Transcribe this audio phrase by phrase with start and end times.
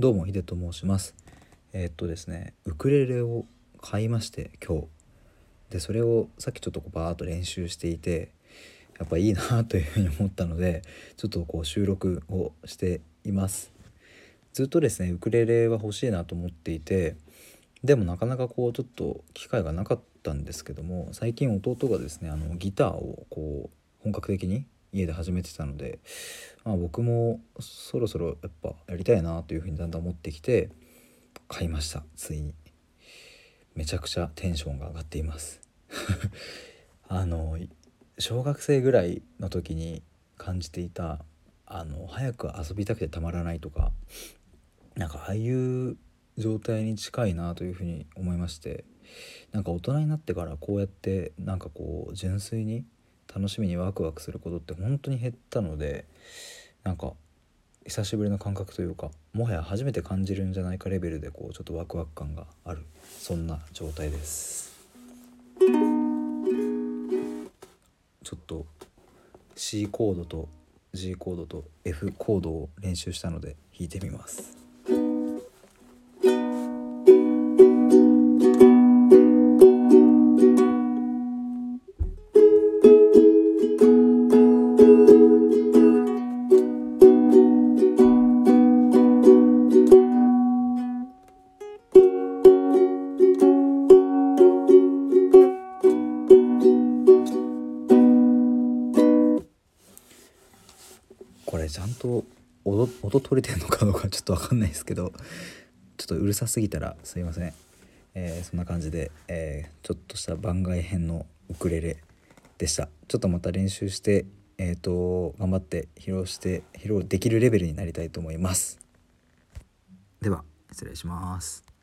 [0.00, 1.14] どうもヒデと申します。
[1.74, 3.44] えーっとですねウクレレを
[3.82, 4.86] 買いまして今日。
[5.68, 8.32] でそれをさっきちょっとこうバーッと練習していて
[8.98, 10.80] やっぱいいなというふうに思ったので
[11.18, 13.72] ちょっとこう収録をしています。
[14.54, 17.16] ずっとですねウクレレは欲しいなと思っていて
[17.84, 26.00] でもなかなかこうちょっと機会がなかったんですけども最近弟がですねあのギターをこう本格的に家で始めてたので、
[26.64, 30.70] まあ、僕もそろそろやっぱやりたいなというふうにだんだん思ってきて
[31.48, 32.04] 買いました。
[32.16, 32.54] ついに。
[33.74, 35.60] めちゃくちゃテンションが上がっています。
[37.08, 37.58] あの
[38.18, 40.02] 小学生ぐらいの時に
[40.36, 41.24] 感じていた
[41.66, 43.92] あの早く遊びたくてたまらないとか
[44.96, 45.96] なんかああいう
[46.36, 48.84] 状態に近いなというふうに思いまして
[49.52, 52.84] なんか大人になってからこうやってなんかこう純粋に
[53.34, 56.04] 楽しみにワクワクすることって本当に減ったので
[56.82, 57.12] なんか
[57.86, 62.84] 久しぶりの感覚というかもはや初めて感じるんじゃないかレベルでこうちょっとワクワク感がある
[63.18, 64.70] そんな状態です。
[68.22, 68.66] ちょっと
[69.56, 70.48] C コードと
[70.92, 74.59] G コードと F コードを練習したので弾いてみます。
[101.50, 102.24] これちゃんと
[102.64, 102.86] 音
[103.18, 105.12] 取れてるのかどうかちょっと分かんないですけど
[105.96, 107.52] ちょっとうるさすぎたらすいません、
[108.14, 111.96] えーそんな感じで、えーちょっとした番外編のウクレレ
[112.58, 112.88] でした。
[113.08, 114.26] ちょっとまた練習して
[114.58, 118.78] えっ、と頑張って披露して披露できるレベルになりたいと思います。
[120.20, 121.69] では失礼します。